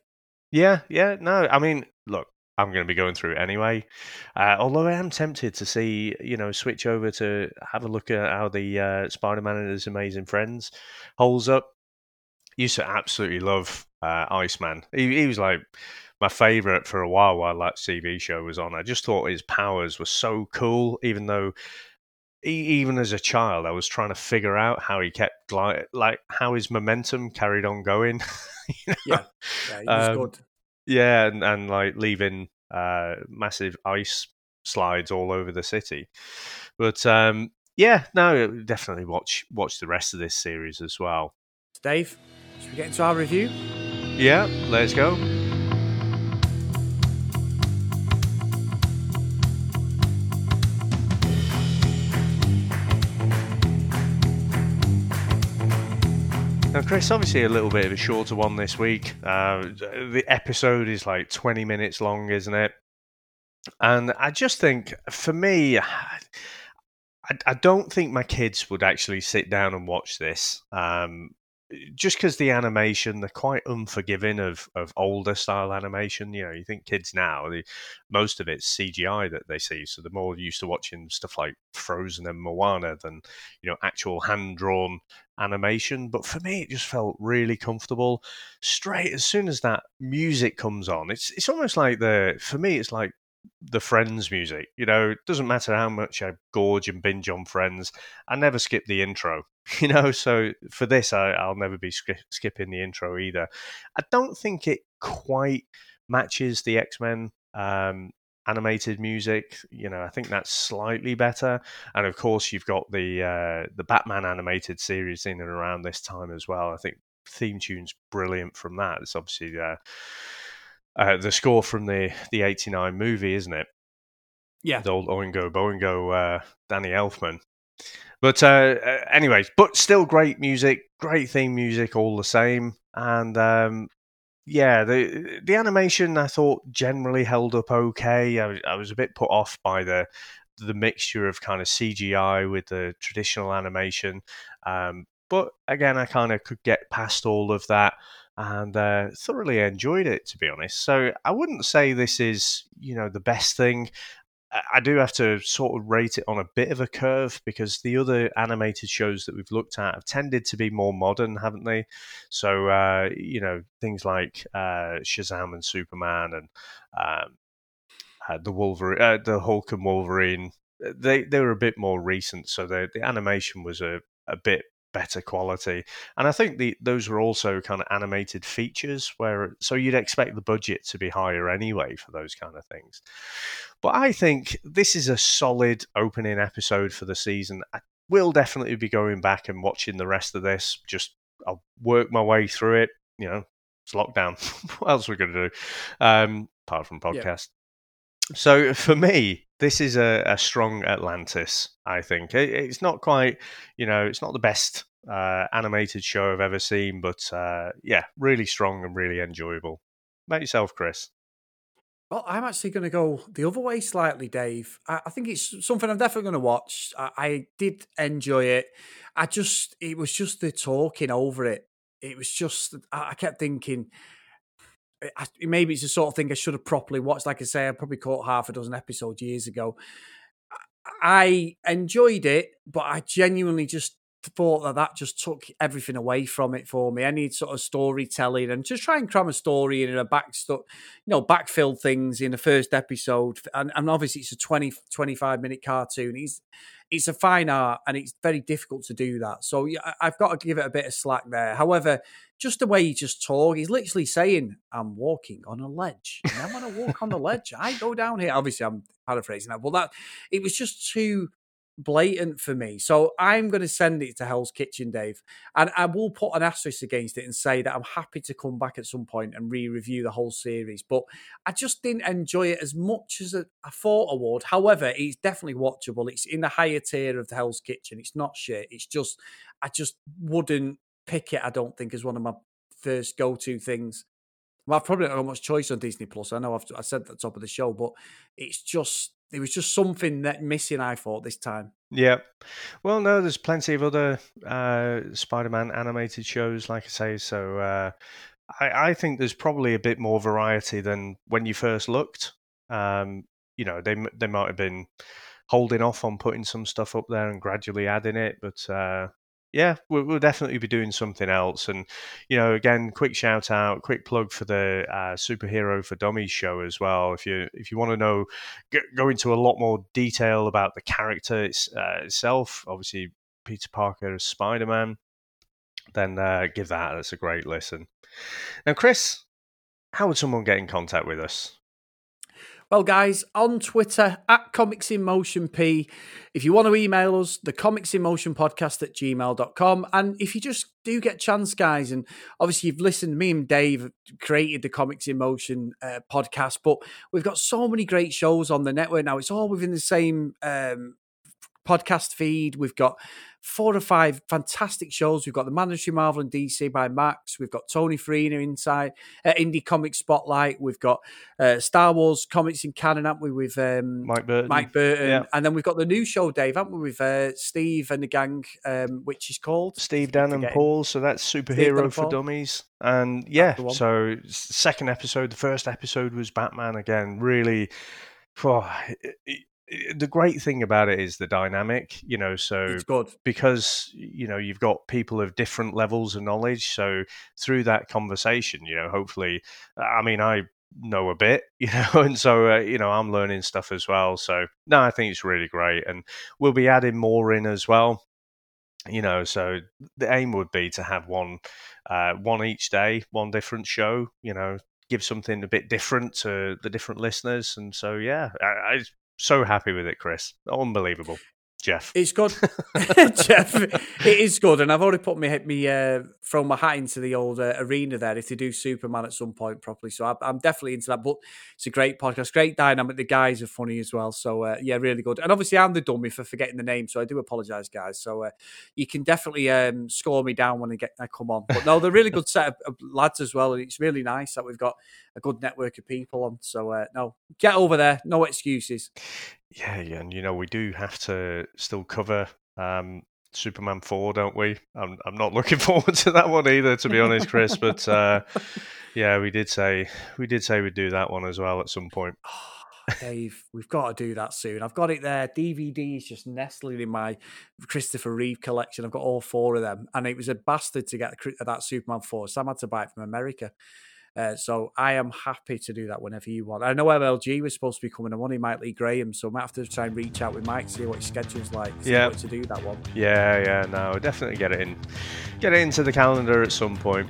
[0.52, 3.84] Yeah, yeah, no, I mean, look, I'm going to be going through it anyway.
[4.36, 8.10] Uh, although I am tempted to see, you know, switch over to have a look
[8.10, 10.70] at how the uh, Spider-Man and his amazing friends
[11.18, 11.75] holds up.
[12.56, 14.82] Used to absolutely love uh, Iceman.
[14.94, 15.60] He, he was like
[16.20, 18.74] my favorite for a while while that TV show was on.
[18.74, 21.52] I just thought his powers were so cool, even though
[22.42, 26.20] even as a child, I was trying to figure out how he kept like like
[26.30, 28.20] how his momentum carried on going.
[28.68, 28.94] you know?
[29.06, 29.22] Yeah,
[29.70, 30.38] yeah, he was um, good.
[30.86, 34.28] Yeah, and, and like leaving uh, massive ice
[34.64, 36.08] slides all over the city.
[36.78, 41.34] But um, yeah, no, definitely watch watch the rest of this series as well.
[41.82, 42.16] Dave,
[42.60, 43.48] should we get into our review?
[43.48, 45.14] Yeah, let's go.
[56.76, 59.14] Now, Chris, obviously a little bit of a shorter one this week.
[59.22, 62.72] Uh, the episode is like 20 minutes long, isn't it?
[63.80, 66.18] And I just think, for me, I,
[67.46, 70.62] I don't think my kids would actually sit down and watch this.
[70.70, 71.30] Um,
[71.94, 76.64] just because the animation they're quite unforgiving of of older style animation you know you
[76.64, 77.64] think kids now the,
[78.10, 81.54] most of it's cgi that they see so they're more used to watching stuff like
[81.72, 83.20] frozen and moana than
[83.62, 85.00] you know actual hand drawn
[85.38, 88.22] animation but for me it just felt really comfortable.
[88.62, 92.78] Straight as soon as that music comes on it's it's almost like the for me
[92.78, 93.12] it's like
[93.62, 94.68] the Friends music.
[94.76, 97.92] You know, it doesn't matter how much I gorge and binge on Friends,
[98.28, 99.42] I never skip the intro.
[99.80, 103.48] You know, so for this, I, will never be sk- skipping the intro either.
[103.98, 105.64] I don't think it quite
[106.08, 108.12] matches the X Men um,
[108.46, 109.56] animated music.
[109.72, 111.60] You know, I think that's slightly better.
[111.96, 116.00] And of course, you've got the uh, the Batman animated series in and around this
[116.00, 116.72] time as well.
[116.72, 118.98] I think theme tune's brilliant from that.
[119.02, 119.58] It's obviously.
[119.58, 119.76] Uh,
[120.98, 123.66] uh, the score from the the '89 movie, isn't it?
[124.62, 127.38] Yeah, the old Oingo Boingo, uh, Danny Elfman.
[128.22, 132.74] But uh, uh, anyways, but still great music, great theme music, all the same.
[132.94, 133.88] And um,
[134.46, 138.40] yeah, the the animation I thought generally held up okay.
[138.40, 140.06] I, I was a bit put off by the
[140.58, 144.22] the mixture of kind of CGI with the traditional animation.
[144.66, 147.94] Um, but again, I kind of could get past all of that
[148.38, 150.84] and uh, thoroughly enjoyed it to be honest.
[150.84, 153.90] So I wouldn't say this is you know the best thing.
[154.72, 157.80] I do have to sort of rate it on a bit of a curve because
[157.80, 161.64] the other animated shows that we've looked at have tended to be more modern, haven't
[161.64, 161.86] they?
[162.30, 166.48] So uh, you know things like uh, Shazam and Superman and
[166.96, 167.36] um,
[168.28, 170.52] uh, the Wolverine, uh, the Hulk and Wolverine.
[170.80, 174.64] They they were a bit more recent, so the the animation was a a bit
[174.96, 175.84] better quality.
[176.16, 180.34] And I think the those were also kind of animated features where so you'd expect
[180.34, 183.02] the budget to be higher anyway for those kind of things.
[183.82, 187.62] But I think this is a solid opening episode for the season.
[187.74, 190.80] I will definitely be going back and watching the rest of this.
[190.88, 191.14] Just
[191.46, 192.90] I'll work my way through it.
[193.18, 193.44] You know,
[193.84, 194.40] it's lockdown.
[194.80, 195.54] what else are we going to do?
[196.00, 197.48] Um, apart from podcast.
[198.34, 201.68] So for me, this is a, a strong Atlantis.
[201.86, 203.38] I think it, it's not quite,
[203.76, 208.04] you know, it's not the best uh, animated show I've ever seen, but uh, yeah,
[208.18, 209.80] really strong and really enjoyable.
[210.26, 211.10] About yourself, Chris.
[212.10, 214.78] Well, I'm actually going to go the other way slightly, Dave.
[214.88, 216.92] I, I think it's something I'm definitely going to watch.
[216.98, 218.66] I, I, did enjoy it.
[219.16, 221.68] I just, it was just the talking over it.
[222.00, 223.86] It was just, I, I kept thinking,
[225.16, 227.26] I, maybe it's the sort of thing I should have properly watched.
[227.26, 229.76] Like I say, I probably caught half a dozen episodes years ago.
[231.02, 233.96] I enjoyed it, but I genuinely just
[234.30, 237.02] thought that that just took everything away from it for me.
[237.02, 240.64] Any sort of storytelling and just try and cram a story in a back you
[241.06, 243.38] know, backfill things in the first episode.
[243.54, 246.14] And, and obviously it's a 20, 25 minute cartoon.
[246.16, 246.40] It's,
[246.90, 249.44] it's a fine art and it's very difficult to do that.
[249.44, 249.68] So
[250.00, 251.54] I've got to give it a bit of slack there.
[251.54, 252.00] However,
[252.38, 256.20] just the way he just talk, he's literally saying, I'm walking on a ledge.
[256.24, 257.52] And I want to walk on the ledge.
[257.58, 258.32] I go down here.
[258.32, 259.62] Obviously, I'm paraphrasing that.
[259.62, 259.92] Well, that
[260.30, 261.30] it was just too
[261.78, 262.78] blatant for me.
[262.78, 265.22] So I'm going to send it to Hell's Kitchen, Dave,
[265.54, 268.58] and I will put an asterisk against it and say that I'm happy to come
[268.58, 270.82] back at some point and re-review the whole series.
[270.82, 271.02] But
[271.44, 274.44] I just didn't enjoy it as much as I thought I would.
[274.44, 276.10] However, it's definitely watchable.
[276.10, 277.98] It's in the higher tier of the Hell's Kitchen.
[277.98, 278.68] It's not shit.
[278.70, 279.20] It's just
[279.62, 281.40] I just wouldn't pick it.
[281.42, 282.32] I don't think as one of my
[282.80, 284.04] first go-to things.
[284.66, 286.32] Well, I've probably not much choice on Disney Plus.
[286.32, 287.92] I know I've I said at the top of the show, but
[288.36, 290.80] it's just it was just something that missing.
[290.80, 291.72] I thought this time.
[291.90, 292.18] Yeah,
[292.82, 297.16] well, no, there's plenty of other uh, Spider-Man animated shows, like I say.
[297.18, 297.90] So uh,
[298.60, 302.32] I, I, think there's probably a bit more variety than when you first looked.
[302.70, 303.24] Um,
[303.56, 304.86] you know, they they might have been
[305.48, 309.08] holding off on putting some stuff up there and gradually adding it, but uh,
[309.56, 311.70] yeah, we'll, we'll, definitely be doing something else.
[311.70, 311.86] And
[312.28, 316.60] you know, again, quick shout out, quick plug for the uh, superhero for dummies show
[316.60, 317.14] as well.
[317.14, 318.26] If you if you want to know,
[318.94, 322.66] go into a lot more detail about the character it's, uh, itself.
[322.68, 323.12] Obviously,
[323.46, 324.98] Peter Parker as Spider Man.
[325.94, 326.94] Then uh, give that.
[326.94, 327.86] That's a great listen.
[328.66, 329.24] Now, Chris,
[329.94, 331.56] how would someone get in contact with us?
[332.68, 335.88] Well, guys, on Twitter at Comics in Motion P.
[336.34, 339.86] If you want to email us, the Comics in Motion podcast at gmail.com.
[339.92, 342.04] And if you just do get chance, guys, and
[342.40, 346.78] obviously you've listened, me and Dave created the Comics in Motion uh, podcast, but
[347.12, 349.18] we've got so many great shows on the network now.
[349.18, 350.96] It's all within the same um,
[351.66, 352.56] podcast feed.
[352.56, 352.98] We've got
[353.46, 355.24] four or five fantastic shows.
[355.24, 357.38] We've got the Mandatory Marvel and DC by Max.
[357.38, 358.92] We've got Tony Farina inside
[359.24, 360.60] uh, Indie Comic Spotlight.
[360.60, 361.00] We've got
[361.38, 363.30] uh, Star Wars comics in canon, haven't we?
[363.30, 364.48] With um, Mike Burton.
[364.48, 365.22] Mike Burton, yeah.
[365.32, 366.80] and then we've got the new show, Dave, haven't we?
[366.80, 370.82] With uh, Steve and the gang, um, which is called Steve, Dan, and Paul.
[370.82, 372.64] So that's Superhero for Dummies.
[372.80, 375.30] And yeah, so second episode.
[375.30, 377.20] The first episode was Batman again.
[377.20, 377.70] Really.
[378.44, 378.70] Oh,
[379.24, 379.44] it,
[379.96, 382.36] the great thing about it is the dynamic, you know.
[382.36, 382.66] So
[383.24, 386.68] because you know you've got people of different levels of knowledge.
[386.68, 387.04] So
[387.40, 389.42] through that conversation, you know, hopefully,
[389.76, 390.42] I mean, I
[390.78, 394.16] know a bit, you know, and so uh, you know I'm learning stuff as well.
[394.16, 396.04] So no, I think it's really great, and
[396.38, 398.04] we'll be adding more in as well.
[398.88, 399.58] You know, so
[399.96, 401.38] the aim would be to have one,
[401.90, 404.08] uh, one each day, one different show.
[404.22, 404.58] You know,
[404.88, 408.44] give something a bit different to the different listeners, and so yeah, I,
[408.74, 408.80] I
[409.16, 410.34] so happy with it, Chris.
[410.50, 411.18] Unbelievable.
[411.66, 411.90] Jeff.
[411.96, 412.32] It's good,
[413.16, 413.56] Jeff.
[413.56, 417.16] It is good, and I've already put me me uh, thrown my hat into the
[417.16, 419.90] old uh, arena there if they do Superman at some point properly.
[419.90, 421.02] So I, am definitely into that.
[421.02, 421.16] But
[421.56, 422.96] it's a great podcast, great dynamic.
[422.96, 424.12] The guys are funny as well.
[424.12, 425.18] So uh, yeah, really good.
[425.18, 427.98] And obviously, I'm the dummy for forgetting the name, so I do apologise, guys.
[428.00, 428.30] So uh,
[428.76, 431.46] you can definitely um, score me down when I get I come on.
[431.48, 434.34] But no, they're really good set of, of, lads as well, and it's really nice
[434.34, 434.74] that we've got
[435.16, 436.38] a good network of people on.
[436.40, 438.00] So uh, no, get over there.
[438.04, 438.90] No excuses.
[439.50, 443.02] Yeah, and you know we do have to still cover um,
[443.32, 444.58] Superman four, don't we?
[444.74, 447.56] I'm I'm not looking forward to that one either, to be honest, Chris.
[447.56, 448.22] But uh,
[448.94, 449.88] yeah, we did say
[450.18, 452.16] we did say we'd do that one as well at some point.
[453.00, 454.62] Dave, we've got to do that soon.
[454.62, 455.26] I've got it there.
[455.26, 457.16] DVD is just nestling in my
[457.66, 458.84] Christopher Reeve collection.
[458.84, 461.14] I've got all four of them, and it was a bastard to get
[461.44, 462.28] that Superman four.
[462.28, 463.50] Sam had to buy it from America.
[464.16, 466.62] Uh, so I am happy to do that whenever you want.
[466.62, 468.12] I know MLG was supposed to be coming.
[468.12, 470.46] I wanted Mike Lee Graham, so I might have to try and reach out with
[470.46, 471.74] Mike, see what his schedule's like.
[471.84, 472.78] Yeah, to do that one.
[472.94, 474.78] Yeah, yeah, no, definitely get it in,
[475.38, 477.06] get it into the calendar at some point.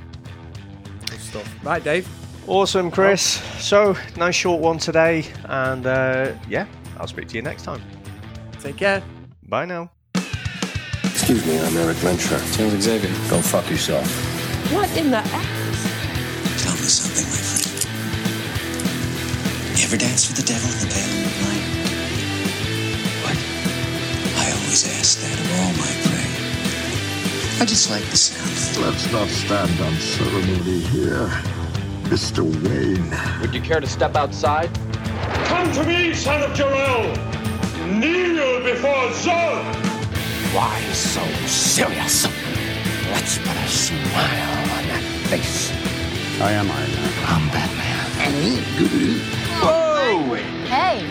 [1.08, 2.08] Good stuff, right, Dave?
[2.48, 3.22] Awesome, Chris.
[3.64, 6.66] So nice short one today, and uh, yeah,
[6.98, 7.82] I'll speak to you next time.
[8.60, 9.02] Take care.
[9.44, 9.92] Bye now.
[11.04, 12.56] Excuse me, I'm Erik Lehnsherr.
[12.56, 13.10] James Xavier.
[13.30, 14.06] Go fuck yourself.
[14.72, 15.20] What in the
[19.86, 21.62] You ever dance with the devil in the pale moonlight?
[23.22, 23.38] What?
[24.34, 27.62] I always ask that of all my prey.
[27.62, 28.84] I just like the sound.
[28.84, 31.28] Let's not stand on ceremony here,
[32.10, 32.42] Mr.
[32.66, 33.40] Wayne.
[33.40, 34.76] Would you care to step outside?
[35.44, 37.14] Come to me, son of Jor-El!
[37.86, 39.72] Kneel before Zod!
[40.52, 42.26] Why so serious?
[43.12, 45.70] Let's put a smile on that face.
[46.42, 47.12] I am Iron Man.
[47.28, 47.85] I'm Batman.
[48.26, 50.34] Whoa!
[50.66, 51.06] Hey,